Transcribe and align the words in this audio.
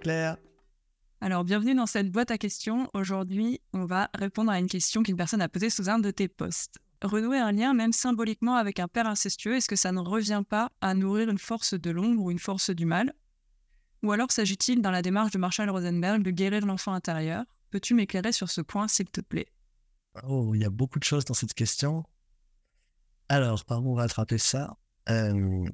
Claire. 0.00 0.36
Alors, 1.20 1.44
bienvenue 1.44 1.74
dans 1.74 1.86
cette 1.86 2.10
boîte 2.10 2.30
à 2.30 2.38
questions. 2.38 2.88
Aujourd'hui, 2.94 3.60
on 3.74 3.84
va 3.84 4.08
répondre 4.14 4.50
à 4.50 4.58
une 4.58 4.68
question 4.68 5.02
qu'une 5.02 5.16
personne 5.16 5.42
a 5.42 5.48
posée 5.48 5.68
sous 5.68 5.90
un 5.90 5.98
de 5.98 6.10
tes 6.10 6.28
posts. 6.28 6.78
Renouer 7.02 7.38
un 7.38 7.52
lien, 7.52 7.74
même 7.74 7.92
symboliquement, 7.92 8.56
avec 8.56 8.80
un 8.80 8.88
père 8.88 9.06
incestueux, 9.06 9.56
est-ce 9.56 9.68
que 9.68 9.76
ça 9.76 9.92
ne 9.92 10.00
revient 10.00 10.42
pas 10.48 10.70
à 10.80 10.94
nourrir 10.94 11.30
une 11.30 11.38
force 11.38 11.74
de 11.74 11.90
l'ombre 11.90 12.22
ou 12.22 12.30
une 12.30 12.38
force 12.38 12.70
du 12.70 12.86
mal? 12.86 13.12
Ou 14.02 14.12
alors 14.12 14.32
s'agit-il, 14.32 14.80
dans 14.80 14.90
la 14.90 15.02
démarche 15.02 15.30
de 15.32 15.38
Marshall 15.38 15.70
Rosenberg, 15.70 16.22
de 16.22 16.30
guérir 16.30 16.64
l'enfant 16.64 16.94
intérieur? 16.94 17.44
Peux-tu 17.70 17.94
m'éclairer 17.94 18.32
sur 18.32 18.50
ce 18.50 18.62
point, 18.62 18.88
s'il 18.88 19.10
te 19.10 19.20
plaît? 19.20 19.48
Oh, 20.26 20.54
il 20.54 20.62
y 20.62 20.64
a 20.64 20.70
beaucoup 20.70 20.98
de 20.98 21.04
choses 21.04 21.24
dans 21.26 21.34
cette 21.34 21.54
question. 21.54 22.04
Alors, 23.28 23.64
par 23.64 23.84
où 23.84 23.92
on 23.92 23.94
va 23.94 24.04
attraper 24.04 24.38
ça 24.38 24.76
euh, 25.08 25.66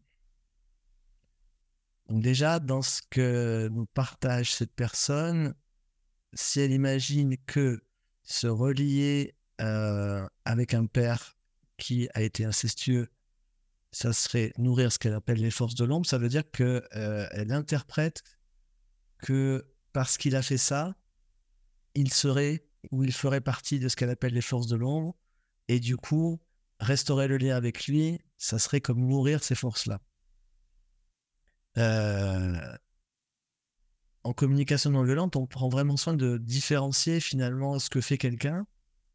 donc 2.09 2.23
déjà, 2.23 2.61
dans 2.61 2.83
ce 2.83 3.01
que 3.11 3.69
nous 3.73 3.87
partage 3.87 4.55
cette 4.55 4.75
personne, 4.75 5.55
si 6.35 6.61
elle 6.61 6.73
imagine 6.73 7.37
que 7.47 7.83
se 8.23 8.47
relier 8.47 9.35
euh, 9.61 10.27
avec 10.45 10.75
un 10.75 10.87
père 10.87 11.37
qui 11.79 12.09
a 12.15 12.23
été 12.23 12.45
incestueux, 12.45 13.09
ça 13.91 14.13
serait 14.13 14.53
nourrir 14.59 14.93
ce 14.93 14.99
qu'elle 14.99 15.15
appelle 15.15 15.41
les 15.41 15.51
forces 15.51 15.75
de 15.75 15.85
l'ombre, 15.85 16.07
ça 16.07 16.19
veut 16.19 16.29
dire 16.29 16.49
qu'elle 16.51 16.87
euh, 16.95 17.51
interprète 17.51 18.23
que 19.19 19.67
parce 19.93 20.19
qu'il 20.19 20.37
a 20.37 20.43
fait 20.43 20.59
ça, 20.59 20.95
il 21.95 22.13
serait 22.13 22.67
ou 22.93 23.03
il 23.03 23.13
ferait 23.13 23.41
partie 23.41 23.79
de 23.81 23.89
ce 23.89 23.97
qu'elle 23.97 24.11
appelle 24.11 24.35
les 24.35 24.43
forces 24.43 24.67
de 24.69 24.77
l'ombre, 24.77 25.17
et 25.69 25.81
du 25.81 25.97
coup, 25.97 26.41
restaurer 26.79 27.27
le 27.27 27.39
lien 27.39 27.57
avec 27.57 27.87
lui, 27.87 28.21
ça 28.37 28.59
serait 28.59 28.81
comme 28.81 29.01
nourrir 29.07 29.43
ces 29.43 29.55
forces-là. 29.55 30.01
Euh, 31.79 32.77
en 34.25 34.33
communication 34.33 34.91
non 34.91 35.05
violente, 35.05 35.37
on 35.37 35.47
prend 35.47 35.69
vraiment 35.69 35.97
soin 35.97 36.15
de 36.15 36.37
différencier 36.39 37.21
finalement 37.21 37.79
ce 37.79 37.91
que 37.91 38.01
fait 38.01 38.19
quelqu'un, 38.19 38.67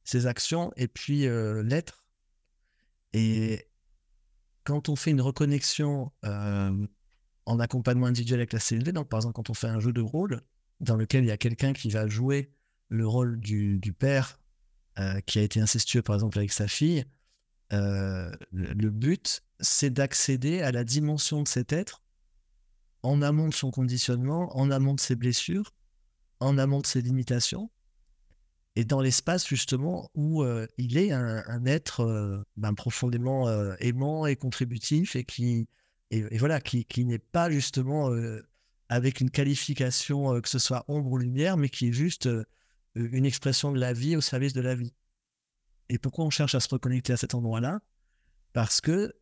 ses 0.04 0.26
actions, 0.26 0.72
et 0.78 0.88
puis 0.88 1.28
euh, 1.28 1.64
l'être. 1.64 2.08
Et 3.14 3.68
quand 4.64 4.90
on 4.90 4.96
fait 4.96 5.12
une 5.12 5.22
reconnexion 5.22 6.12
euh, 6.24 6.88
en 7.46 7.60
accompagnement 7.60 8.08
individuel 8.08 8.40
avec 8.40 8.54
la 8.54 8.60
CNV, 8.60 8.94
donc 8.94 9.10
par 9.10 9.20
exemple 9.20 9.34
quand 9.34 9.50
on 9.50 9.54
fait 9.54 9.68
un 9.68 9.80
jeu 9.80 9.92
de 9.92 10.02
rôle 10.02 10.42
dans 10.80 10.96
lequel 10.96 11.26
il 11.26 11.28
y 11.28 11.32
a 11.32 11.38
quelqu'un 11.38 11.74
qui 11.74 11.90
va 11.90 12.08
jouer 12.08 12.54
le 12.88 13.08
rôle 13.08 13.40
du, 13.40 13.80
père 13.98 14.40
qui 15.26 15.40
a 15.40 15.42
été 15.42 15.60
incestueux 15.60 16.02
par 16.02 16.16
exemple 16.16 16.38
avec 16.38 16.52
sa 16.52 16.68
fille, 16.68 17.06
le 17.72 18.90
but 18.90 19.44
c'est 19.60 19.90
d'accéder 19.90 20.62
à 20.62 20.72
la 20.72 20.84
dimension 20.84 21.42
de 21.44 21.48
cet 21.48 21.74
être 21.74 22.01
en 23.04 23.22
amont 23.22 23.50
de 23.50 23.54
son 23.54 23.72
conditionnement, 23.72 24.56
en 24.58 24.72
amont 24.72 24.94
de 24.94 25.00
ses 25.00 25.16
blessures, 25.16 25.74
en 26.40 26.58
amont 26.58 26.82
de 26.82 26.88
ses 26.88 27.02
limitations, 27.02 27.70
et 28.76 28.86
dans 28.86 29.02
l'espace 29.02 29.48
justement 29.48 30.10
où 30.16 30.44
euh, 30.44 30.66
il 30.78 30.98
est 30.98 31.12
un, 31.12 31.66
être 31.66 32.02
euh, 32.02 32.42
ben, 32.56 32.74
profondément 32.74 33.48
euh, 33.48 33.76
aimant 33.80 34.26
et 34.26 34.36
contributif 34.36 35.16
et 35.16 35.24
qui 35.24 35.68
et, 36.10 36.38
voilà 36.38 36.60
qui, 36.60 37.06
n'est 37.06 37.20
pas 37.20 37.50
justement 37.50 38.12
avec 38.90 39.22
une 39.22 39.32
qualification 39.32 40.42
que 40.42 40.50
ce 40.50 40.60
soit 40.60 40.84
ombre 40.90 41.10
ou 41.10 41.18
lumière, 41.18 41.56
mais 41.56 41.70
qui 41.70 41.88
est 41.88 41.94
juste 41.94 42.28
une 42.96 43.26
expression 43.26 43.72
de 43.72 43.80
la 43.80 43.94
vie 43.94 44.18
au 44.18 44.22
service 44.22 44.52
de 44.52 44.60
la 44.60 44.76
vie. 44.76 44.94
Et 45.88 45.98
pourquoi 46.00 46.26
on 46.26 46.30
cherche 46.30 46.54
à 46.54 46.60
se 46.60 46.68
reconnecter 46.68 47.14
à 47.14 47.18
cet 47.18 47.34
endroit-là? 47.34 47.80
Parce 48.52 48.82
que, 48.82 49.14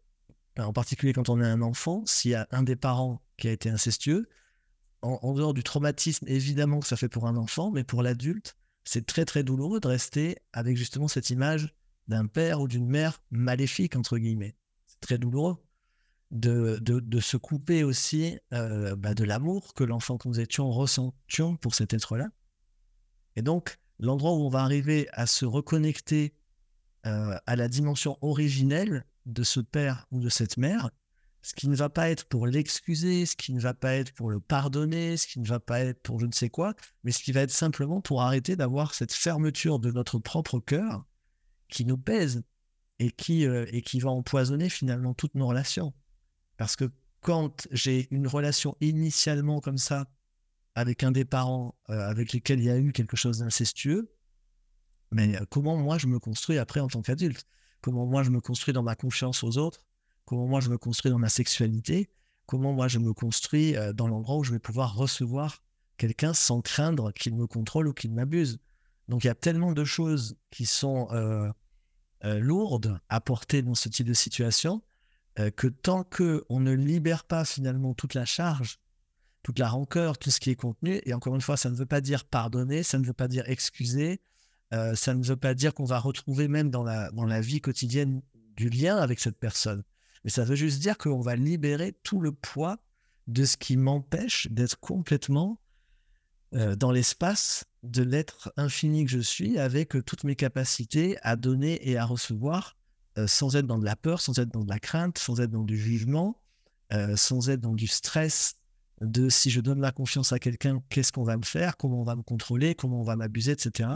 ben, 0.55 0.66
en 0.66 0.73
particulier 0.73 1.13
quand 1.13 1.30
on 1.30 1.39
est 1.41 1.45
un 1.45 1.61
enfant, 1.61 2.03
s'il 2.07 2.31
y 2.31 2.35
a 2.35 2.47
un 2.50 2.63
des 2.63 2.75
parents 2.75 3.22
qui 3.39 3.47
a 3.47 3.51
été 3.51 3.69
incestueux. 3.69 4.29
En, 5.01 5.33
dehors 5.33 5.53
du 5.53 5.63
traumatisme, 5.63 6.25
évidemment 6.27 6.81
que 6.81 6.88
ça 6.88 6.97
fait 6.97 7.07
pour 7.07 7.25
un 7.25 7.38
enfant, 7.38 7.72
mais 7.72 7.85
pour 7.85 8.03
l'adulte, 8.03 8.57
c'est 8.83 9.05
très 9.05 9.23
très 9.23 9.44
douloureux 9.44 9.79
de 9.79 9.88
rester 9.88 10.38
avec 10.51 10.75
justement 10.75 11.07
cette 11.07 11.29
image 11.29 11.73
d'un 12.09 12.25
père 12.25 12.59
ou 12.59 12.67
d'une 12.67 12.88
mère 12.88 13.22
maléfique, 13.31 13.95
entre 13.95 14.17
guillemets. 14.17 14.55
C'est 14.88 14.99
très 14.99 15.17
douloureux 15.17 15.55
de, 16.31 16.79
de, 16.81 17.19
se 17.19 17.38
couper 17.38 17.83
aussi 17.83 18.38
euh, 18.53 18.95
bah, 18.95 19.13
de 19.13 19.23
l'amour 19.23 19.73
que 19.73 19.83
l'enfant 19.83 20.17
que 20.17 20.28
nous 20.28 20.39
étions 20.39 20.69
ressentions 20.69 21.55
pour 21.55 21.75
cet 21.75 21.94
être-là. 21.94 22.29
Et 23.35 23.41
donc, 23.41 23.79
l'endroit 23.99 24.33
où 24.33 24.41
on 24.45 24.49
va 24.49 24.61
arriver 24.61 25.07
à 25.13 25.25
se 25.28 25.45
reconnecter 25.45 26.33
euh, 27.05 27.38
à 27.45 27.55
la 27.55 27.67
dimension 27.67 28.17
originelle 28.22 29.05
de 29.25 29.44
ce 29.44 29.59
père 29.59 30.07
ou 30.11 30.19
de 30.19 30.29
cette 30.29 30.57
mère, 30.57 30.91
ce 31.41 31.53
qui 31.53 31.69
ne 31.69 31.75
va 31.75 31.89
pas 31.89 32.09
être 32.09 32.25
pour 32.25 32.47
l'excuser, 32.47 33.25
ce 33.25 33.35
qui 33.35 33.53
ne 33.53 33.59
va 33.59 33.73
pas 33.73 33.94
être 33.94 34.13
pour 34.13 34.29
le 34.29 34.39
pardonner, 34.39 35.16
ce 35.17 35.27
qui 35.27 35.39
ne 35.39 35.47
va 35.47 35.59
pas 35.59 35.79
être 35.79 36.01
pour 36.01 36.19
je 36.19 36.25
ne 36.25 36.31
sais 36.31 36.50
quoi, 36.50 36.73
mais 37.03 37.11
ce 37.11 37.23
qui 37.23 37.31
va 37.31 37.41
être 37.41 37.51
simplement 37.51 38.01
pour 38.01 38.22
arrêter 38.22 38.55
d'avoir 38.55 38.94
cette 38.94 39.13
fermeture 39.13 39.79
de 39.79 39.91
notre 39.91 40.19
propre 40.19 40.59
cœur 40.59 41.05
qui 41.69 41.85
nous 41.85 41.97
pèse 41.97 42.44
et 42.99 43.11
qui, 43.11 43.45
euh, 43.47 43.66
va 44.01 44.09
empoisonner 44.09 44.69
finalement 44.69 45.13
toutes 45.13 45.35
nos 45.35 45.47
relations. 45.47 45.94
Parce 46.57 46.75
que 46.75 46.91
quand 47.22 47.67
j'ai 47.72 48.07
une 48.11 48.28
relation 48.28 48.75
initialement 48.81 49.61
comme 49.61 49.78
ça 49.78 50.07
avec 50.75 51.03
un 51.03 51.11
des 51.11 51.25
parents 51.25 51.75
euh, 51.89 52.09
avec 52.09 52.33
lesquels 52.33 52.59
il 52.59 52.66
y 52.66 52.69
a 52.69 52.78
eu 52.78 52.91
quelque 52.91 53.17
chose 53.17 53.39
d'incestueux, 53.39 54.11
mais 55.11 55.35
euh, 55.38 55.45
comment 55.49 55.78
moi 55.78 55.97
je 55.97 56.07
me 56.07 56.19
construis 56.19 56.57
après 56.57 56.81
en 56.81 56.88
tant 56.88 57.01
qu'adulte? 57.01 57.45
Comment 57.81 58.05
moi 58.05 58.23
je 58.23 58.29
me 58.29 58.41
construis 58.41 58.73
dans 58.73 58.83
ma 58.83 58.95
confiance 58.95 59.44
aux 59.44 59.57
autres? 59.57 59.85
Comment 60.29 60.45
moi 60.45 60.59
je 60.59 60.69
me 60.69 60.78
construis 60.78 61.09
dans 61.09 61.17
ma 61.17 61.28
sexualité, 61.28 62.07
comment 62.45 62.72
moi 62.72 62.88
je 62.88 63.00
me 63.00 63.13
construis 63.13 63.75
euh, 63.75 63.94
dans 63.94 64.07
l'endroit 64.07 64.38
où 64.38 64.44
je 64.44 64.51
vais 64.51 64.59
pouvoir 64.59 64.94
recevoir 64.95 65.63
quelqu'un 65.97 66.35
sans 66.35 66.62
craindre 66.62 67.12
qu'il 67.12 67.35
me 67.35 67.47
contrôle 67.47 67.88
ou 67.88 67.94
qu'il 67.94 68.13
m'abuse. 68.13 68.59
Donc 69.07 69.23
il 69.23 69.28
y 69.28 69.31
a 69.31 69.35
tellement 69.35 69.72
de 69.72 69.84
choses 69.84 70.38
qui 70.51 70.67
sont 70.67 71.07
euh, 71.12 71.50
euh, 72.25 72.38
lourdes 72.38 73.00
à 73.09 73.22
porter 73.22 73.63
dans 73.63 73.73
ce 73.73 73.90
type 73.90 74.06
de 74.07 74.13
situation 74.13 74.84
que 75.56 75.67
tant 75.67 76.03
que 76.03 76.44
on 76.50 76.59
ne 76.59 76.73
libère 76.73 77.23
pas 77.23 77.46
finalement 77.46 77.94
toute 77.94 78.13
la 78.13 78.25
charge, 78.25 78.78
toute 79.41 79.57
la 79.57 79.69
rancœur, 79.69 80.17
tout 80.17 80.31
ce 80.31 80.41
qui 80.41 80.50
est 80.50 80.56
contenu, 80.56 81.00
et 81.06 81.13
encore 81.13 81.34
une 81.34 81.40
fois, 81.40 81.56
ça 81.56 81.69
ne 81.69 81.75
veut 81.75 81.85
pas 81.85 82.01
dire 82.01 82.25
pardonner, 82.25 82.84
ça 82.84 83.00
ne 83.00 83.06
veut 83.06 83.13
pas 83.13 83.29
dire 83.29 83.50
excuser, 83.50 84.19
ça 84.69 85.13
ne 85.13 85.23
veut 85.23 85.38
pas 85.38 85.53
dire 85.53 85.73
qu'on 85.73 85.85
va 85.85 85.97
retrouver 85.97 86.50
même 86.50 86.69
dans 86.69 86.84
la, 86.84 87.09
dans 87.11 87.23
la 87.23 87.40
vie 87.40 87.61
quotidienne 87.61 88.22
du 88.57 88.69
lien 88.69 88.97
avec 88.97 89.22
cette 89.22 89.40
personne. 89.40 89.81
Mais 90.24 90.30
ça 90.30 90.44
veut 90.44 90.56
juste 90.56 90.80
dire 90.80 90.97
qu'on 90.97 91.22
va 91.22 91.35
libérer 91.35 91.94
tout 92.03 92.19
le 92.19 92.31
poids 92.31 92.78
de 93.28 93.46
ce 93.46 93.57
qui 93.57 93.78
m'empêche 93.78 94.47
d'être 94.52 94.80
complètement 94.80 95.59
euh, 96.56 96.75
dans 96.75 96.91
l'espace 96.91 97.66
de 97.84 98.02
l'être 98.02 98.52
infini 98.58 99.06
que 99.06 99.12
je 99.12 99.19
suis, 99.19 99.59
avec 99.59 99.96
euh, 99.96 100.02
toutes 100.02 100.24
mes 100.24 100.35
capacités 100.35 101.18
à 101.22 101.35
donner 101.35 101.88
et 101.88 101.97
à 101.97 102.06
recevoir, 102.06 102.75
euh, 103.18 103.28
sans 103.28 103.56
être 103.56 103.68
dans 103.68 103.78
de 103.78 103.85
la 103.85 103.96
peur, 103.96 104.19
sans 104.19 104.40
être 104.40 104.50
dans 104.50 104.63
de 104.63 104.69
la 104.69 104.79
crainte, 104.79 105.19
sans 105.19 105.40
être 105.41 105.52
dans 105.52 105.63
du 105.63 105.78
jugement, 105.78 106.41
sans 107.16 107.52
être 107.52 107.62
dans 107.62 107.75
du 107.75 107.85
stress 107.85 108.56
de 109.02 109.29
si 109.29 109.52
je 109.52 109.62
donne 109.62 109.79
la 109.79 109.91
confiance 109.91 110.34
à 110.34 110.40
quelqu'un, 110.40 110.81
qu'est-ce 110.90 111.12
qu'on 111.12 111.24
va 111.24 111.38
me 111.38 111.46
faire, 111.46 111.78
comment 111.78 112.02
on 112.02 112.03
va 112.03 112.16
me 112.16 112.24
contrôler, 112.24 112.74
comment 112.74 113.02
on 113.02 113.03
va 113.03 113.16
m'abuser, 113.16 113.52
etc. 113.52 113.90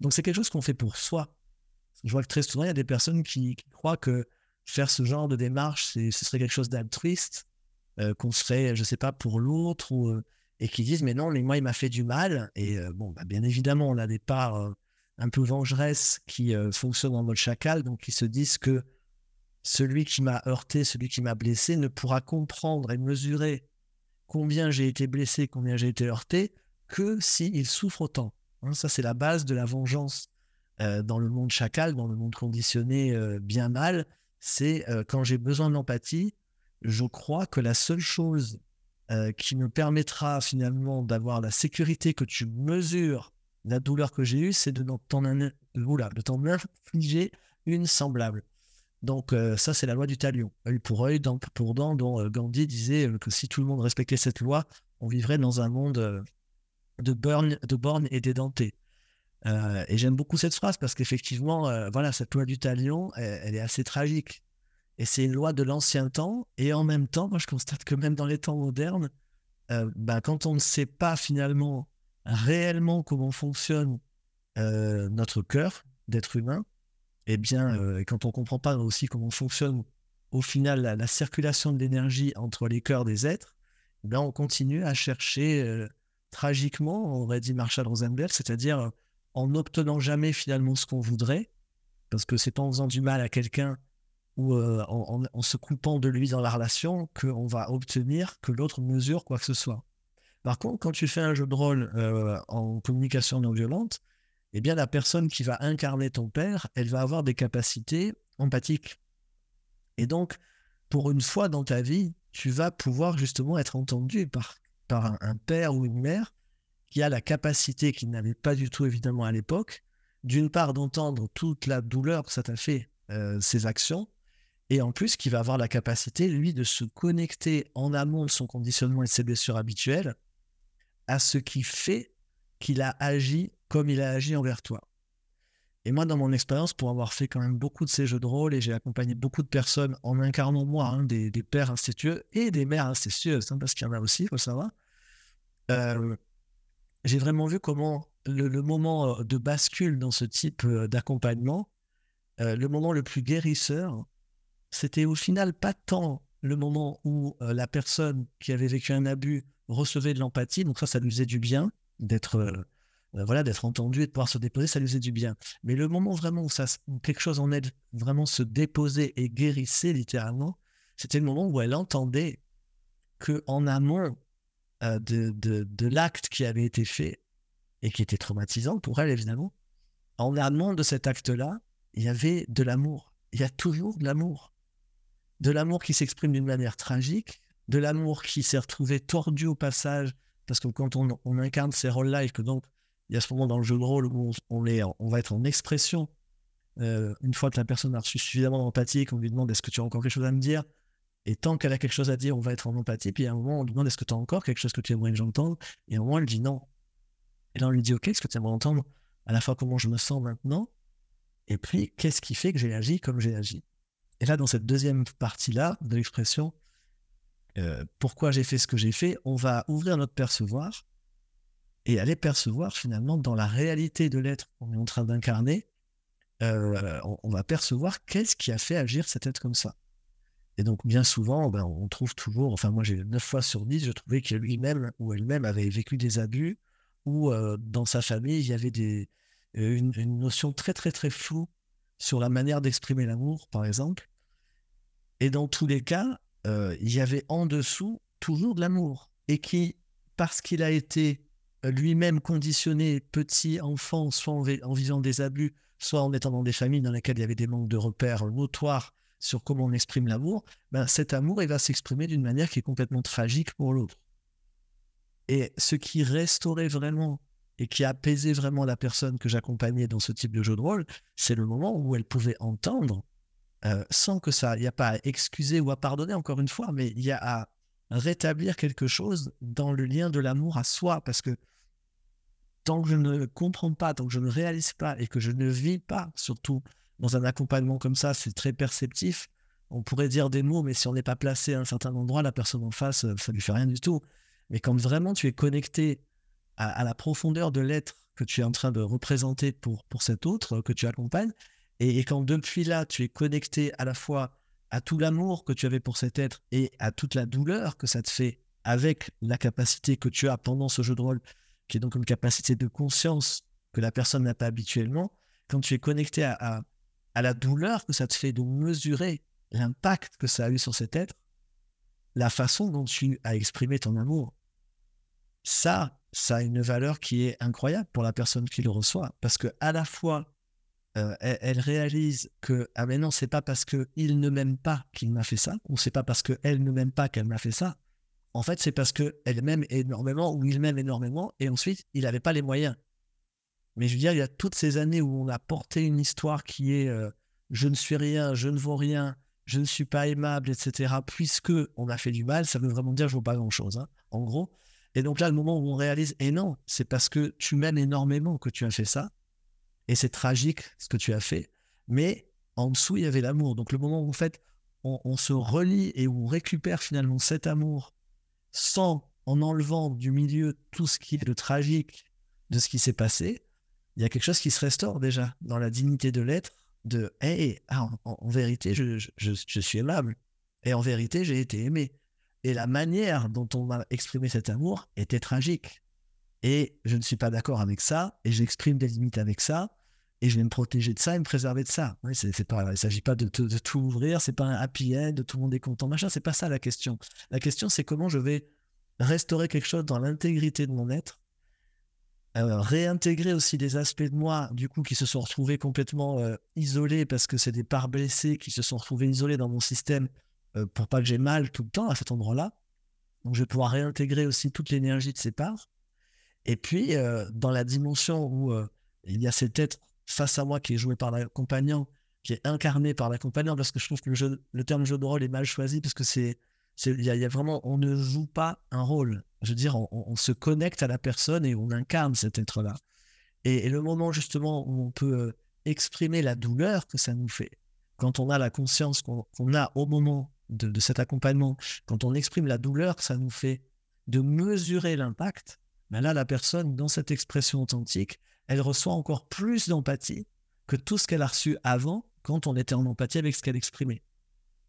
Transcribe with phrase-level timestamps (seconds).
[0.00, 1.34] Donc c'est quelque chose qu'on fait pour soi.
[2.04, 4.26] Je vois que très souvent, il y a des personnes qui croient que
[4.68, 7.46] faire ce genre de démarche, ce serait quelque chose d'altruiste,
[7.98, 10.22] euh, qu'on serait, je sais pas, pour l'autre, euh,
[10.60, 12.50] et qui disent, mais non, mais moi, il m'a fait du mal.
[12.54, 14.72] Et euh, bon, bah, bien évidemment, on a des parts
[15.16, 18.84] un peu vengeresses qui fonctionnent en mode chacal, donc ils se disent que
[19.62, 23.64] celui qui m'a heurté, celui qui m'a blessé, ne pourra comprendre et mesurer
[24.26, 26.52] combien j'ai été blessé, combien j'ai été heurté,
[26.86, 28.32] que s'il souffre autant.
[28.62, 30.28] Hein, ça, c'est la base de la vengeance
[30.78, 34.06] dans le monde chacal, dans le monde conditionné bien mal
[34.40, 36.34] c'est quand j'ai besoin d'empathie,
[36.82, 38.60] je crois que la seule chose
[39.36, 43.32] qui me permettra finalement d'avoir la sécurité que tu mesures
[43.64, 47.32] la douleur que j'ai eue, c'est de t'en infliger
[47.66, 48.44] une semblable.
[49.02, 50.50] Donc ça, c'est la loi du talion.
[50.66, 54.16] Œil pour œil, dent pour dent, dont Gandhi disait que si tout le monde respectait
[54.16, 54.64] cette loi,
[55.00, 56.24] on vivrait dans un monde
[56.98, 58.74] de, bornes de bornes et d'édentés.
[59.46, 63.54] Euh, et j'aime beaucoup cette phrase parce qu'effectivement, euh, voilà, cette loi du talion, elle,
[63.54, 64.42] est assez tragique.
[64.98, 66.48] Et c'est une loi de l'ancien temps.
[66.56, 69.10] Et en même temps, moi, je constate que même dans les temps modernes,
[69.70, 71.88] euh, ben, quand on ne sait pas finalement
[72.24, 74.00] réellement comment fonctionne
[74.58, 76.64] euh, notre cœur d'être humain,
[77.26, 77.76] et eh bien,
[78.06, 79.84] quand on ne comprend pas aussi comment fonctionne
[80.30, 83.54] au final la, circulation de l'énergie entre les cœurs des êtres,
[84.10, 85.86] eh on continue à chercher
[86.30, 88.92] tragiquement, on aurait dit Marshall Rosenberg, c'est-à-dire
[89.38, 91.48] en n'obtenant jamais finalement ce qu'on voudrait,
[92.10, 93.78] parce que c'est en faisant du mal à quelqu'un
[94.36, 98.80] ou euh, en, se coupant de lui dans la relation qu'on va obtenir que l'autre
[98.80, 99.84] mesure quoi que ce soit.
[100.42, 104.00] Par contre, quand tu fais un jeu de rôle euh, en communication non violente,
[104.54, 108.98] eh bien la personne qui va incarner ton père, elle va avoir des capacités empathiques.
[109.98, 110.36] Et donc,
[110.88, 114.56] pour une fois dans ta vie, tu vas pouvoir justement être entendu par,
[114.88, 116.34] par un, père ou une mère
[116.90, 119.84] qui a la capacité qu'il n'avait pas du tout évidemment à l'époque,
[120.24, 124.08] d'une part d'entendre toute la douleur que ça t'a fait, euh, ces actions,
[124.70, 128.30] et en plus qui va avoir la capacité, lui, de se connecter en amont de
[128.30, 130.14] son conditionnement et de ses blessures habituelles
[131.06, 132.12] à ce qui fait
[132.58, 134.88] qu'il a agi comme il a agi envers toi.
[135.84, 138.26] Et moi, dans mon expérience, pour avoir fait quand même beaucoup de ces jeux de
[138.26, 142.50] rôle, et j'ai accompagné beaucoup de personnes en incarnant moi, hein, des, pères incestueux et
[142.50, 144.70] des mères incestueuses, hein, parce qu'il y en a aussi, il faut savoir,
[145.70, 146.14] euh,
[147.08, 151.68] j'ai vraiment vu comment le, moment euh, de bascule dans ce type euh, d'accompagnement,
[152.40, 154.06] le moment le plus guérisseur,
[154.70, 159.06] c'était au final pas tant le moment où euh, la personne qui avait vécu un
[159.06, 162.52] abus recevait de l'empathie, donc ça, ça lui faisait du bien d'être euh,
[163.14, 165.36] euh, voilà, d'être entendu et de pouvoir se déposer, ça lui faisait du bien.
[165.62, 166.66] Mais le moment vraiment où, ça,
[167.02, 170.58] quelque chose en elle vraiment se déposait et guérissait littéralement,
[170.96, 172.40] c'était le moment où elle entendait
[173.18, 174.16] que en amont
[174.80, 177.20] de, de, de l'acte qui avait été fait
[177.82, 179.52] et qui était traumatisant pour elle évidemment,
[180.18, 181.60] en amont de cet acte-là,
[181.94, 183.12] il y avait de l'amour.
[183.32, 184.52] Il y a toujours de l'amour.
[185.40, 190.14] De l'amour qui s'exprime d'une manière tragique, de l'amour qui s'est retrouvé tordu au passage,
[190.46, 192.64] parce que quand on, incarne ces rôles-là, et que donc
[193.08, 195.20] il y a ce moment dans le jeu de rôle où on, est, on va
[195.20, 196.08] être en expression,
[196.80, 199.70] euh, une fois que la personne a reçu suffisamment d'empathie, qu'on lui demande est-ce que
[199.70, 200.64] tu as encore quelque chose à me dire,
[201.28, 203.32] et tant qu'elle a quelque chose à dire, on va être en empathie, puis à
[203.32, 205.10] un moment on lui demande est-ce que tu as encore quelque chose que tu aimerais
[205.10, 205.58] que j'entende,
[205.88, 206.62] et à un moment elle dit non.
[207.54, 208.84] Et là on lui dit ok, est-ce que tu aimerais entendre
[209.26, 210.70] à la fois comment je me sens maintenant,
[211.46, 213.62] et puis qu'est-ce qui fait que j'ai agi comme j'ai agi?
[214.20, 216.52] Et là, dans cette deuxième partie-là de l'expression,
[217.56, 220.86] euh, pourquoi j'ai fait ce que j'ai fait, on va ouvrir notre percevoir
[221.84, 225.68] et aller percevoir finalement dans la réalité de l'être qu'on est en train d'incarner,
[226.42, 229.74] euh, on, va percevoir qu'est-ce qui a fait agir cet être comme ça.
[230.58, 233.86] Et donc, bien souvent, ben, on trouve toujours, enfin, moi, j'ai 9 fois sur 10,
[233.86, 236.58] je trouvais que lui-même ou elle-même avait vécu des abus,
[237.06, 239.08] ou dans sa famille, il y avait des,
[239.54, 241.48] une, notion très, très, très floue
[241.98, 244.08] sur la manière d'exprimer l'amour, par exemple.
[245.20, 249.10] Et dans tous les cas, il y avait en dessous toujours de l'amour.
[249.28, 249.76] Et qui,
[250.16, 251.20] parce qu'il a été
[251.64, 256.80] lui-même conditionné petit enfant, soit en, vivant des abus, soit en étant dans des familles
[256.80, 260.44] dans lesquelles il y avait des manques de repères notoires sur comment on exprime l'amour,
[260.72, 263.96] ben cet amour, il va s'exprimer d'une manière qui est complètement tragique pour l'autre.
[265.28, 267.20] Et ce qui restaurait vraiment
[267.58, 270.86] et qui apaisait vraiment la personne que j'accompagnais dans ce type de jeu de rôle,
[271.16, 273.02] c'est le moment où elle pouvait entendre,
[273.64, 276.48] euh, sans que ça, il n'y a pas à excuser ou à pardonner encore une
[276.48, 277.48] fois, mais il y a à
[277.90, 281.36] rétablir quelque chose dans le lien de l'amour à soi, parce que
[282.62, 285.32] tant que je ne comprends pas, tant que je ne réalise pas et que je
[285.32, 286.62] ne vis pas, surtout
[286.98, 289.28] dans un accompagnement comme ça, c'est très perceptif.
[289.70, 292.22] On pourrait dire des mots, mais si on n'est pas placé à un certain endroit,
[292.22, 294.00] la personne en face, ça lui fait rien du tout.
[294.50, 296.00] Mais quand vraiment tu es connecté
[296.58, 300.26] à, la profondeur de l'être que tu es en train de représenter pour, pour cet
[300.26, 301.32] autre que tu accompagnes.
[301.80, 304.32] Et, quand depuis là, tu es connecté à la fois
[304.70, 307.86] à tout l'amour que tu avais pour cet être et à toute la douleur que
[307.86, 311.20] ça te fait avec la capacité que tu as pendant ce jeu de rôle,
[311.68, 315.12] qui est donc une capacité de conscience que la personne n'a pas habituellement,
[315.46, 316.62] quand tu es connecté à
[317.22, 320.96] la douleur que ça te fait de mesurer l'impact que ça a eu sur cet
[320.96, 321.14] être,
[322.14, 324.34] la façon dont tu as exprimé ton amour,
[325.42, 329.14] ça, ça a une valeur qui est incroyable pour la personne qui le reçoit.
[329.20, 330.26] Parce que à la fois,
[330.96, 335.12] euh, elle, réalise que, ah mais non, c'est pas parce qu'il ne m'aime pas qu'il
[335.12, 337.76] m'a fait ça, ou c'est pas parce qu'elle ne m'aime pas qu'elle m'a fait ça.
[338.34, 342.20] En fait, c'est parce qu'elle m'aime énormément, ou il m'aime énormément, et ensuite, il n'avait
[342.20, 342.74] pas les moyens.
[343.78, 345.98] Mais je veux dire, il y a toutes ces années où on a porté une
[345.98, 347.10] histoire qui est euh,
[347.50, 350.96] je ne suis rien, je ne vaux rien, je ne suis pas aimable, etc.
[351.06, 353.78] Puisque on a fait du mal, ça veut vraiment dire je ne vaux pas grand-chose.
[353.78, 354.50] Hein, en gros,
[354.94, 357.78] et donc là, le moment où on réalise, et non, c'est parce que tu m'aimes
[357.78, 359.10] énormément que tu as fait ça,
[359.86, 361.50] et c'est tragique ce que tu as fait,
[361.86, 363.54] mais en dessous, il y avait l'amour.
[363.54, 364.40] Donc le moment où en fait,
[364.82, 367.94] on, se relie et où on récupère finalement cet amour
[368.50, 372.06] sans en enlevant du milieu tout ce qui est de tragique
[372.50, 373.42] de ce qui s'est passé,
[373.98, 376.52] il y a quelque chose qui se restaure déjà dans la dignité de l'être,
[376.84, 380.14] de hey, ah, en, vérité, je, suis aimable.
[380.62, 381.90] Et en vérité, j'ai été aimé.
[382.44, 385.82] Et la manière dont on m'a exprimé cet amour était tragique.
[386.44, 389.76] Et je ne suis pas d'accord avec ça, et j'exprime des limites avec ça,
[390.20, 391.98] et je vais me protéger de ça et me préserver de ça.
[392.04, 395.38] il ne s'agit pas de, de, tout ouvrir, c'est pas un happy end, de tout
[395.38, 397.00] le monde est content, machin, c'est pas ça la question.
[397.32, 398.48] La question, c'est comment je vais
[399.00, 401.20] restaurer quelque chose dans l'intégrité de mon être,
[402.36, 406.36] euh, réintégrer aussi des aspects de moi, du coup, qui se sont retrouvés complètement euh,
[406.56, 410.08] isolés parce que c'est des parts blessées qui se sont retrouvées isolées dans mon système
[410.56, 412.52] euh, pour pas que j'ai mal tout le temps à cet endroit-là.
[413.24, 415.68] Donc, je vais pouvoir réintégrer aussi toute l'énergie de ces parts.
[416.44, 416.94] Et puis,
[417.32, 418.54] dans la dimension où
[419.04, 421.88] il y a cette être face à moi qui est joué par l'accompagnant,
[422.22, 425.22] qui est incarné par l'accompagnant, parce que je trouve que le terme jeu de rôle
[425.22, 426.38] est mal choisi, parce que c'est
[426.86, 429.24] il y, a vraiment, on ne joue pas un rôle.
[429.42, 432.74] Je veux dire, on, se connecte à la personne et on incarne cet être-là.
[433.44, 435.32] Et, le moment justement où on peut euh,
[435.64, 437.50] exprimer la douleur que ça nous fait,
[437.96, 441.56] quand on a la conscience qu'on a au moment de, cet accompagnement,
[441.86, 443.60] quand on exprime la douleur que ça nous fait,
[444.06, 449.68] de mesurer l'impact, ben là, la personne, dans cette expression authentique, elle reçoit encore plus
[449.68, 450.26] d'empathie
[450.66, 453.56] que tout ce qu'elle a reçu avant quand on était en empathie avec ce qu'elle
[453.56, 454.02] exprimait.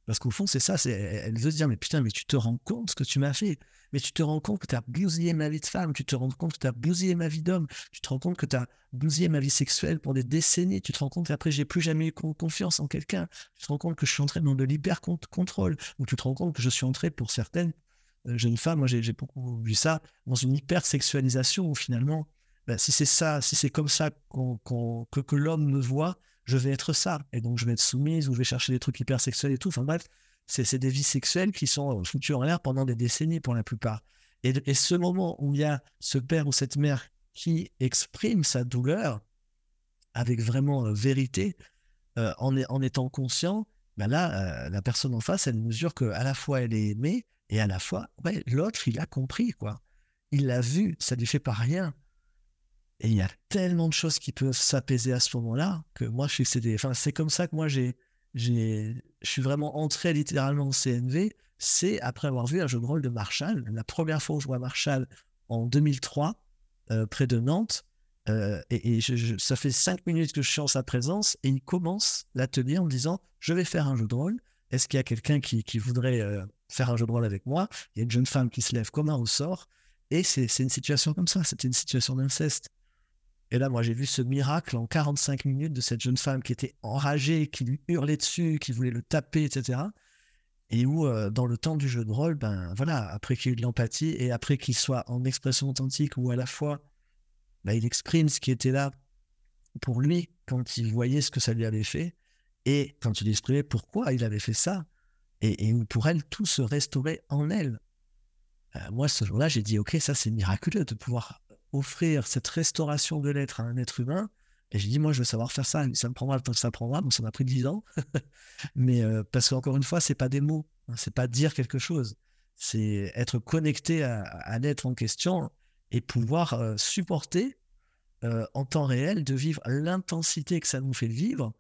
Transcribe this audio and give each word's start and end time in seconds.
Parce 0.10 0.18
qu'au 0.18 0.32
fond, 0.32 0.48
c'est 0.48 0.60
ça, 0.60 0.74
elle 0.86 1.38
veut 1.38 1.51
se 1.51 1.58
dire, 1.58 1.68
mais 1.68 1.78
putain, 1.78 2.01
mais 2.01 2.10
tu 2.10 2.25
te 2.25 2.36
rends 2.36 2.58
compte 2.58 2.89
ce 2.89 2.96
que 2.96 3.04
tu 3.04 3.20
m'as 3.20 3.32
fait. 3.32 3.60
Mais 3.94 4.00
tu 4.00 4.12
te 4.12 4.24
rends 4.24 4.39
compte 4.39 4.60
que 4.60 4.66
tu 4.66 4.74
as 4.74 4.82
bousillé 4.88 5.34
ma 5.34 5.50
vie 5.50 5.60
de 5.60 5.66
femme, 5.68 5.94
tu 5.94 6.04
te 6.04 6.16
rends 6.16 6.32
compte 6.32 6.54
que 6.54 6.58
tu 6.58 6.66
as 6.66 6.72
bousillé 6.72 7.13
ma 7.13 7.28
vie 7.28 7.44
d'homme, 7.44 7.68
tu 7.92 8.01
te 8.01 8.10
rends 8.10 8.18
compte 8.18 8.36
que 8.36 8.48
tu 8.48 8.56
as 8.56 8.66
bousillé 8.92 9.30
ma 9.30 9.39
vie 9.39 9.51
sexuelle 9.51 10.00
pour 10.00 10.16
des 10.16 10.24
décennies, 10.24 10.82
tu 10.82 10.94
te 10.94 10.98
rends 10.98 11.10
compte 11.10 11.28
qu'après, 11.28 11.51
j'ai 11.51 11.63
plus 11.63 11.82
jamais 11.82 12.08
eu 12.08 12.12
confiance 12.12 12.80
en 12.80 12.88
quelqu'un, 12.88 13.28
tu 13.56 13.68
te 13.68 13.72
rends 13.72 13.78
compte 13.78 13.98
que 13.98 14.08
je 14.08 14.12
suis 14.12 14.24
entré 14.24 14.39
dans 14.39 14.56
de 14.56 14.63
l'hyper-contrôle, 14.63 15.78
ou 16.00 16.08
tu 16.08 16.16
te 16.16 16.24
rends 16.24 16.34
compte 16.34 16.56
que 16.56 16.63
je 16.63 16.72
suis 16.72 16.86
entré 16.86 17.12
pour 17.12 17.30
certaines 17.30 17.74
euh, 18.25 18.36
jeunes 18.36 18.58
femmes, 18.58 18.80
moi 18.80 18.88
j'ai, 18.88 19.13
beaucoup 19.13 19.62
vu 19.62 19.75
ça, 19.75 20.01
dans 20.25 20.34
une 20.34 20.56
hyper-sexualisation 20.56 21.70
où 21.70 21.75
finalement, 21.75 22.28
ben, 22.66 22.80
si 22.80 22.92
c'est 22.92 23.06
ça, 23.06 23.42
si 23.42 23.56
c'est 23.56 23.70
comme 23.70 23.89
ça 23.89 24.10
que, 24.10 25.22
que 25.22 25.36
l'homme 25.36 25.70
me 25.70 25.80
voit, 25.80 26.18
je 26.50 26.58
vais 26.58 26.72
être 26.72 26.94
ça. 26.94 27.20
Et 27.32 27.41
donc, 27.41 27.58
je 27.58 27.65
vais 27.65 27.74
être 27.74 27.79
soumise 27.79 28.27
ou 28.27 28.34
je 28.34 28.39
vais 28.39 28.44
chercher 28.44 28.74
des 28.74 28.79
trucs 28.79 29.00
hyper 29.00 29.22
sexuels 29.22 29.51
et 29.51 29.58
tout. 29.58 29.70
Enfin 29.70 29.84
bref, 29.84 30.03
c'est 30.48 30.79
des 30.79 30.89
vies 30.89 31.03
sexuelles 31.03 31.51
qui 31.51 31.68
sont 31.68 32.03
foutues 32.03 32.34
en 32.34 32.41
l'air 32.41 32.60
pendant 32.60 32.86
des 32.86 32.96
décennies 32.96 33.39
pour 33.39 33.53
la 33.53 33.63
plupart. 33.63 34.01
Et, 34.44 34.74
ce 34.74 34.96
moment 34.96 35.36
où 35.44 35.53
il 35.53 35.62
y 35.62 35.63
a 35.63 35.84
ce 36.00 36.18
père 36.18 36.48
ou 36.48 36.51
cette 36.51 36.77
mère 36.77 37.10
qui 37.34 37.72
exprime 37.79 38.44
sa 38.44 38.63
douleur 38.63 39.22
avec 40.13 40.41
vraiment 40.41 40.86
euh, 40.86 40.94
vérité, 40.94 41.56
euh, 42.18 42.34
en, 42.38 42.58
en, 42.70 42.82
étant 42.82 43.10
conscient, 43.10 43.68
ben 43.98 44.08
là, 44.08 44.65
euh, 44.65 44.70
la 44.70 44.82
personne 44.82 45.13
en 45.13 45.20
face, 45.20 45.48
elle 45.48 45.58
mesure 45.58 45.94
qu'à 45.94 46.24
la 46.24 46.34
fois 46.34 46.62
elle 46.62 46.74
est 46.74 46.89
aimée 46.89 47.25
et 47.50 47.60
à 47.60 47.68
la 47.68 47.79
fois, 47.79 48.08
l'autre, 48.48 48.88
il 48.88 49.00
a 49.00 49.06
compris, 49.06 49.51
quoi. 49.51 49.82
Il 50.32 50.46
l'a 50.46 50.62
vu, 50.62 50.96
ça 51.00 51.15
lui 51.15 51.25
fait 51.25 51.39
pas 51.39 51.53
rien. 51.53 51.94
Et 53.01 53.08
il 53.08 53.15
y 53.15 53.22
a 53.22 53.29
tellement 53.48 53.88
de 53.88 53.94
choses 53.94 54.20
qui 54.20 54.32
peuvent 54.32 54.58
s'apaiser 54.58 55.13
à 55.13 55.20
ce 55.20 55.36
moment-là 55.38 55.84
que 55.94 56.06
moi, 56.06 56.27
je 56.27 56.34
suis 56.34 56.46
c'est 56.46 56.74
Enfin, 56.74 56.94
c'est 56.94 57.13
comme 57.13 57.29
ça 57.29 57.48
que 57.48 57.56
moi, 57.56 57.68
j'ai, 57.68 57.96
j'ai, 58.34 59.01
je 59.22 59.29
suis 59.29 59.41
vraiment 59.41 59.77
entré 59.77 60.13
littéralement 60.13 60.68
en 60.68 60.72
CNV. 60.72 61.36
C'est 61.58 62.01
après 62.01 62.27
avoir 62.27 62.46
vu 62.46 62.62
un 62.62 62.68
jeu 62.68 62.79
de 62.79 62.86
rôle 62.86 63.01
de 63.01 63.10
Marshall. 63.10 63.65
La 63.72 63.84
première 63.84 64.22
fois 64.22 64.38
où 64.38 64.39
je 64.41 64.48
vois 64.48 64.60
Marshall 64.60 65.08
en 65.48 65.65
2003, 65.65 66.41
euh, 66.91 67.06
près 67.06 67.27
de 67.27 67.39
Nantes. 67.39 67.86
Euh, 68.27 68.62
et, 68.70 69.00
ça 69.38 69.56
fait 69.56 69.72
cinq 69.72 70.06
minutes 70.06 70.34
que 70.34 70.41
je 70.41 70.50
suis 70.50 70.62
en 70.62 70.68
sa 70.68 70.84
présence 70.84 71.38
et 71.44 71.50
il 71.50 71.62
commence 71.62 72.25
l'atelier 72.36 72.77
en 72.77 72.86
me 72.86 72.89
disant 72.89 73.22
Je 73.39 73.53
vais 73.53 73.63
faire 73.63 73.88
un 73.88 73.96
jeu 73.96 74.08
de 74.08 74.15
rôle. 74.15 74.39
Est-ce 74.72 74.88
qu'il 74.88 74.98
y 74.98 75.00
a 75.00 75.03
quelqu'un 75.03 75.39
qui, 75.39 75.79
voudrait 75.79 76.22
euh, 76.22 76.46
faire 76.68 76.89
un 76.91 76.98
jeu 76.98 77.06
de 77.06 77.12
rôle 77.12 77.25
avec 77.25 77.46
moi? 77.46 77.70
Il 77.96 78.00
y 78.00 78.01
a 78.01 78.03
une 78.03 78.12
jeune 78.12 78.25
femme 78.25 78.50
qui 78.50 78.62
se 78.62 78.75
lève 78.75 78.91
comme 78.91 79.10
un 79.10 79.15
ressort. 79.15 79.68
Et 80.12 80.24
c'est 80.24 80.48
une 80.60 80.70
situation 80.70 81.13
comme 81.13 81.27
ça. 81.27 81.44
C'était 81.44 81.68
une 81.68 81.74
situation 81.74 82.15
d'inceste. 82.15 82.70
Et 83.51 83.58
là, 83.58 83.70
moi, 83.70 83.82
j'ai 83.82 83.94
vu 83.94 84.06
ce 84.06 84.22
miracle 84.22 84.77
en 84.77 84.86
45 84.86 85.46
minutes 85.46 85.74
de 85.74 85.82
cette 85.82 86.01
jeune 86.01 86.18
femme 86.18 86.44
qui 86.44 86.51
était 86.51 86.75
enragée, 86.84 87.48
qui 87.48 87.63
lui 87.63 87.82
hurlait 87.88 88.18
dessus, 88.18 88.60
qui 88.60 88.72
voulait 88.72 88.91
le 88.91 89.01
taper, 89.01 89.44
etc. 89.44 89.79
Et 90.70 90.86
où, 90.86 91.08
euh, 91.08 91.32
dans 91.32 91.48
le 91.48 91.58
temps 91.58 91.75
du 91.75 91.89
jeu 91.89 92.06
de 92.06 92.12
rôle, 92.12 92.36
ben 92.36 92.74
voilà, 92.75 93.08
après 93.10 93.36
qu'il 93.36 93.48
y 93.48 93.50
ait 93.50 93.53
eu 93.53 93.56
de 93.56 93.63
l'empathie 93.63 94.15
et 94.20 94.32
après 94.32 94.58
qu'il 94.58 94.75
soit 94.75 95.03
en 95.10 95.24
expression 95.25 95.68
authentique, 95.68 96.15
où 96.18 96.29
à 96.29 96.36
la 96.36 96.46
fois, 96.46 96.79
ben, 97.65 97.74
il 97.74 97.86
exprime 97.86 98.29
ce 98.29 98.39
qui 98.39 98.51
était 98.51 98.72
là 98.72 98.91
pour 99.82 100.00
lui 100.00 100.29
quand 100.46 100.77
il 100.77 100.91
voyait 100.91 101.22
ce 101.22 101.32
que 101.32 101.39
ça 101.39 101.53
lui 101.53 101.65
avait 101.65 101.84
fait, 101.84 102.15
et 102.65 102.96
quand 103.01 103.22
il 103.22 103.29
exprimait 103.29 103.63
pourquoi 103.63 104.13
il 104.13 104.24
avait 104.24 104.39
fait 104.39 104.53
ça, 104.53 104.86
et, 105.41 105.74
où 105.74 105.86
pour 105.86 106.08
elle, 106.08 106.24
tout 106.25 106.46
se 106.46 106.62
restaurait 106.62 107.24
en 107.29 107.50
elle. 107.50 107.79
Euh, 108.75 108.91
moi, 108.91 109.08
ce 109.08 109.25
jour-là, 109.25 109.48
j'ai 109.48 109.63
dit, 109.63 109.79
ok, 109.79 109.98
ça 110.00 110.13
c'est 110.13 110.29
miraculeux 110.29 110.86
de 110.86 110.94
pouvoir 110.94 111.41
offrir 111.72 112.28
cette 112.28 112.48
restauration 112.48 113.20
de 113.20 113.30
l'être 113.30 113.60
à 113.60 113.64
un 113.64 113.78
être 113.78 114.00
humain. 114.00 114.30
Et 114.72 114.80
j'ai 114.80 114.88
dit, 114.88 115.00
moi, 115.00 115.14
je 115.14 115.20
veux 115.20 115.26
savoir 115.26 115.52
faire 115.52 115.66
ça. 115.66 115.86
Ça 115.94 116.10
me 116.10 116.14
prendra 116.14 116.36
le 116.36 116.42
temps 116.42 116.52
que 116.52 116.60
ça 116.60 116.72
prendra. 116.72 117.02
Bon, 117.02 117.10
ça 117.10 117.24
m'a 117.24 117.32
pris 117.32 117.46
10 117.46 117.68
ans. 117.68 117.84
Mais 118.76 119.02
euh, 119.02 119.24
parce 119.32 119.50
qu'encore 119.50 119.78
une 119.78 119.84
fois, 119.84 120.00
c'est 120.00 120.16
pas 120.16 120.30
des 120.30 120.42
mots. 120.42 120.68
Hein, 120.88 120.94
c'est 120.96 121.14
pas 121.14 121.28
dire 121.28 121.54
quelque 121.54 121.80
chose. 121.80 122.18
C'est 122.56 123.12
être 123.16 123.40
connecté 123.40 124.04
à, 124.04 124.60
l'être 124.60 124.86
en 124.86 124.94
question 124.94 125.50
et 125.92 126.02
pouvoir 126.02 126.54
euh, 126.54 126.76
supporter 126.78 127.58
euh, 128.24 128.46
en 128.54 128.66
temps 128.66 128.86
réel 128.86 129.24
de 129.24 129.34
vivre 129.34 129.62
l'intensité 129.66 130.60
que 130.60 130.68
ça 130.68 130.82
nous 130.82 130.94
fait 130.94 131.08
vivre, 131.08 131.54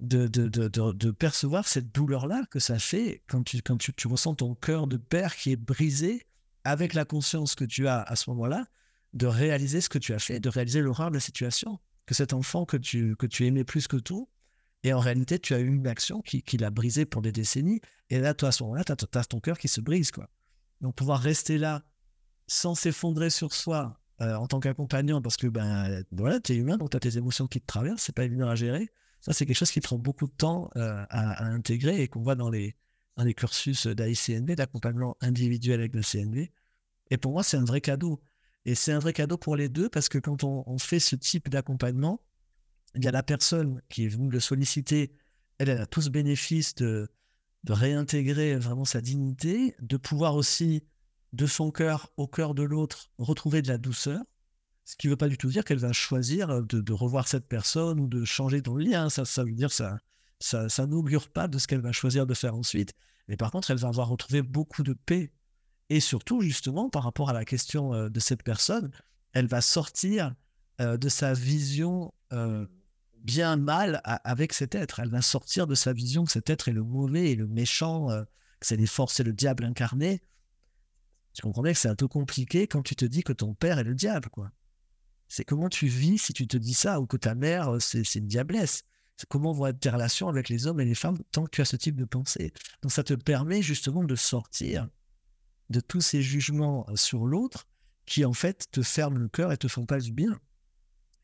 de, 0.00 0.26
de, 0.26 0.48
de, 0.48 0.68
de 0.68 1.10
percevoir 1.12 1.68
cette 1.68 1.92
douleur-là 1.92 2.42
que 2.50 2.58
ça 2.58 2.80
fait 2.80 3.22
quand, 3.28 3.44
tu, 3.44 3.62
quand 3.62 3.76
tu, 3.76 3.94
tu 3.94 4.08
ressens 4.08 4.34
ton 4.34 4.56
cœur 4.56 4.88
de 4.88 4.96
père 4.96 5.36
qui 5.36 5.52
est 5.52 5.56
brisé 5.56 6.26
avec 6.64 6.94
la 6.94 7.04
conscience 7.04 7.54
que 7.54 7.64
tu 7.64 7.86
as 7.86 8.02
à 8.02 8.16
ce 8.16 8.28
moment-là 8.30 8.66
de 9.14 9.26
réaliser 9.26 9.80
ce 9.80 9.88
que 9.88 9.98
tu 9.98 10.12
as 10.12 10.18
fait, 10.18 10.40
de 10.40 10.48
réaliser 10.48 10.80
l'horreur 10.80 11.08
de 11.08 11.14
la 11.14 11.20
situation. 11.20 11.78
Que 12.06 12.14
cet 12.14 12.34
enfant 12.34 12.66
que 12.66 12.76
tu, 12.76 13.16
que 13.16 13.26
tu 13.26 13.46
aimais 13.46 13.64
plus 13.64 13.88
que 13.88 13.96
tout, 13.96 14.28
et 14.84 14.92
en 14.92 15.00
réalité, 15.00 15.38
tu 15.38 15.54
as 15.54 15.60
eu 15.60 15.74
une 15.74 15.86
action 15.86 16.20
qui, 16.20 16.42
qui 16.42 16.58
l'a 16.58 16.70
brisé 16.70 17.06
pour 17.06 17.22
des 17.22 17.32
décennies. 17.32 17.80
Et 18.10 18.18
là, 18.18 18.34
toi, 18.34 18.50
à 18.50 18.52
ce 18.52 18.62
moment-là, 18.64 18.84
tu 18.84 18.92
as, 18.92 19.24
ton 19.24 19.40
cœur 19.40 19.56
qui 19.56 19.66
se 19.66 19.80
brise. 19.80 20.10
quoi. 20.10 20.28
Donc, 20.82 20.94
pouvoir 20.94 21.20
rester 21.20 21.56
là 21.56 21.82
sans 22.46 22.74
s'effondrer 22.74 23.30
sur 23.30 23.54
soi 23.54 23.98
euh, 24.20 24.34
en 24.34 24.46
tant 24.46 24.60
qu'accompagnant, 24.60 25.22
parce 25.22 25.38
que 25.38 25.46
ben, 25.46 26.04
voilà, 26.12 26.38
tu 26.38 26.52
es 26.52 26.56
humain, 26.56 26.76
donc 26.76 26.90
tu 26.90 26.96
as 26.98 27.00
tes 27.00 27.16
émotions 27.16 27.46
qui 27.46 27.62
te 27.62 27.66
traversent, 27.66 28.02
c'est 28.02 28.14
pas 28.14 28.24
évident 28.24 28.46
à 28.46 28.54
gérer. 28.54 28.90
Ça, 29.22 29.32
c'est 29.32 29.46
quelque 29.46 29.56
chose 29.56 29.70
qui 29.70 29.80
prend 29.80 29.98
beaucoup 29.98 30.26
de 30.26 30.34
temps 30.34 30.70
euh, 30.76 31.02
à, 31.08 31.46
intégrer 31.46 32.02
et 32.02 32.08
qu'on 32.08 32.20
voit 32.20 32.34
dans 32.34 32.50
les, 32.50 32.76
dans 33.16 33.24
les 33.24 33.32
cursus 33.32 33.86
d'AICNB, 33.86 34.50
d'accompagnement 34.50 35.16
individuel 35.22 35.80
avec 35.80 35.94
le 35.94 36.02
CNV. 36.02 36.52
Et 37.10 37.16
pour 37.16 37.32
moi, 37.32 37.42
c'est 37.42 37.56
un 37.56 37.64
vrai 37.64 37.80
cadeau. 37.80 38.20
Et 38.64 38.74
c'est 38.74 38.92
un 38.92 38.98
vrai 38.98 39.12
cadeau 39.12 39.36
pour 39.36 39.56
les 39.56 39.68
deux 39.68 39.88
parce 39.88 40.08
que 40.08 40.18
quand 40.18 40.44
on, 40.44 40.78
fait 40.78 41.00
ce 41.00 41.16
type 41.16 41.48
d'accompagnement, 41.48 42.20
il 42.94 43.04
y 43.04 43.08
a 43.08 43.10
la 43.10 43.22
personne 43.22 43.82
qui 43.88 44.04
est 44.04 44.08
venue 44.08 44.30
le 44.30 44.40
solliciter, 44.40 45.12
elle, 45.58 45.70
a 45.70 45.86
tout 45.86 46.00
ce 46.00 46.08
bénéfice 46.08 46.74
de, 46.74 47.10
de 47.64 47.72
réintégrer 47.72 48.56
vraiment 48.56 48.84
sa 48.84 49.00
dignité, 49.00 49.74
de 49.80 49.96
pouvoir 49.96 50.34
aussi, 50.36 50.84
de 51.32 51.46
son 51.46 51.70
cœur 51.70 52.10
au 52.16 52.26
cœur 52.26 52.54
de 52.54 52.62
l'autre, 52.62 53.10
retrouver 53.18 53.60
de 53.60 53.68
la 53.68 53.78
douceur. 53.78 54.22
Ce 54.84 54.96
qui 54.96 55.08
ne 55.08 55.12
veut 55.12 55.16
pas 55.16 55.28
du 55.28 55.38
tout 55.38 55.48
dire 55.48 55.64
qu'elle 55.64 55.78
va 55.78 55.92
choisir 55.92 56.62
de, 56.62 56.92
revoir 56.92 57.26
cette 57.26 57.48
personne 57.48 58.00
ou 58.00 58.06
de 58.06 58.24
changer 58.24 58.62
le 58.64 58.78
lien. 58.78 59.08
Ça, 59.10 59.24
ça 59.24 59.42
veut 59.42 59.52
dire 59.52 59.72
ça, 59.72 59.98
ça, 60.38 60.68
ça 60.68 60.86
n'augure 60.86 61.30
pas 61.30 61.48
de 61.48 61.58
ce 61.58 61.66
qu'elle 61.66 61.80
va 61.80 61.92
choisir 61.92 62.26
de 62.26 62.34
faire 62.34 62.54
ensuite. 62.54 62.92
Mais 63.28 63.36
par 63.36 63.50
contre, 63.50 63.70
elle 63.70 63.78
va 63.78 63.88
avoir 63.88 64.08
retrouvé 64.08 64.42
beaucoup 64.42 64.82
de 64.82 64.92
paix 64.92 65.32
et 65.90 66.00
surtout, 66.00 66.40
justement, 66.40 66.88
par 66.88 67.02
rapport 67.02 67.30
à 67.30 67.32
la 67.32 67.44
question 67.44 67.94
euh, 67.94 68.08
de 68.08 68.20
cette 68.20 68.42
personne, 68.42 68.90
elle 69.32 69.46
va 69.46 69.60
sortir 69.60 70.34
euh, 70.80 70.96
de 70.96 71.08
sa 71.08 71.34
vision 71.34 72.14
euh, 72.32 72.66
bien 73.18 73.56
mal 73.56 74.00
avec 74.04 74.52
cet 74.52 74.74
être. 74.74 75.00
Elle 75.00 75.10
va 75.10 75.22
sortir 75.22 75.66
de 75.66 75.74
sa 75.74 75.92
vision 75.92 76.24
que 76.24 76.32
cet 76.32 76.50
être 76.50 76.68
est 76.68 76.72
le 76.72 76.82
mauvais 76.82 77.32
et 77.32 77.36
le 77.36 77.46
méchant, 77.46 78.08
que 78.60 78.66
c'est 78.66 78.76
les 78.76 78.86
forces 78.86 79.18
et 79.20 79.22
le 79.24 79.32
diable 79.32 79.64
incarné. 79.64 80.20
Tu 81.32 81.40
comprends 81.40 81.62
bien 81.62 81.72
que 81.72 81.78
c'est 81.78 81.88
un 81.88 81.94
peu 81.94 82.06
compliqué 82.06 82.66
quand 82.66 82.82
tu 82.82 82.94
te 82.94 83.06
dis 83.06 83.22
que 83.22 83.32
ton 83.32 83.54
père 83.54 83.78
est 83.78 83.84
le 83.84 83.94
diable, 83.94 84.28
quoi. 84.28 84.50
C'est 85.26 85.44
comment 85.44 85.70
tu 85.70 85.86
vis 85.86 86.18
si 86.18 86.34
tu 86.34 86.46
te 86.46 86.58
dis 86.58 86.74
ça, 86.74 87.00
ou 87.00 87.06
que 87.06 87.16
ta 87.16 87.34
mère, 87.34 87.80
c'est 87.80 88.14
une 88.16 88.26
diablesse? 88.26 88.82
C'est 89.16 89.26
comment 89.26 89.52
vont 89.52 89.66
être 89.66 89.80
tes 89.80 89.88
relations 89.88 90.28
avec 90.28 90.50
les 90.50 90.66
hommes 90.66 90.80
et 90.80 90.84
les 90.84 90.94
femmes 90.94 91.18
tant 91.32 91.44
que 91.44 91.50
tu 91.50 91.62
as 91.62 91.64
ce 91.64 91.76
type 91.76 91.96
de 91.96 92.04
pensée? 92.04 92.52
Donc 92.82 92.92
ça 92.92 93.04
te 93.04 93.14
permet 93.14 93.62
justement 93.62 94.04
de 94.04 94.16
sortir 94.16 94.86
de 95.70 95.80
tous 95.80 96.00
ces 96.00 96.22
jugements 96.22 96.86
euh, 96.88 96.96
sur 96.96 97.26
l'autre 97.26 97.66
qui 98.06 98.24
en 98.24 98.32
fait 98.32 98.66
te 98.70 98.82
ferment 98.82 99.18
le 99.18 99.28
cœur 99.28 99.52
et 99.52 99.56
te 99.56 99.68
font 99.68 99.86
pas 99.86 99.98
du 99.98 100.12
bien. 100.12 100.38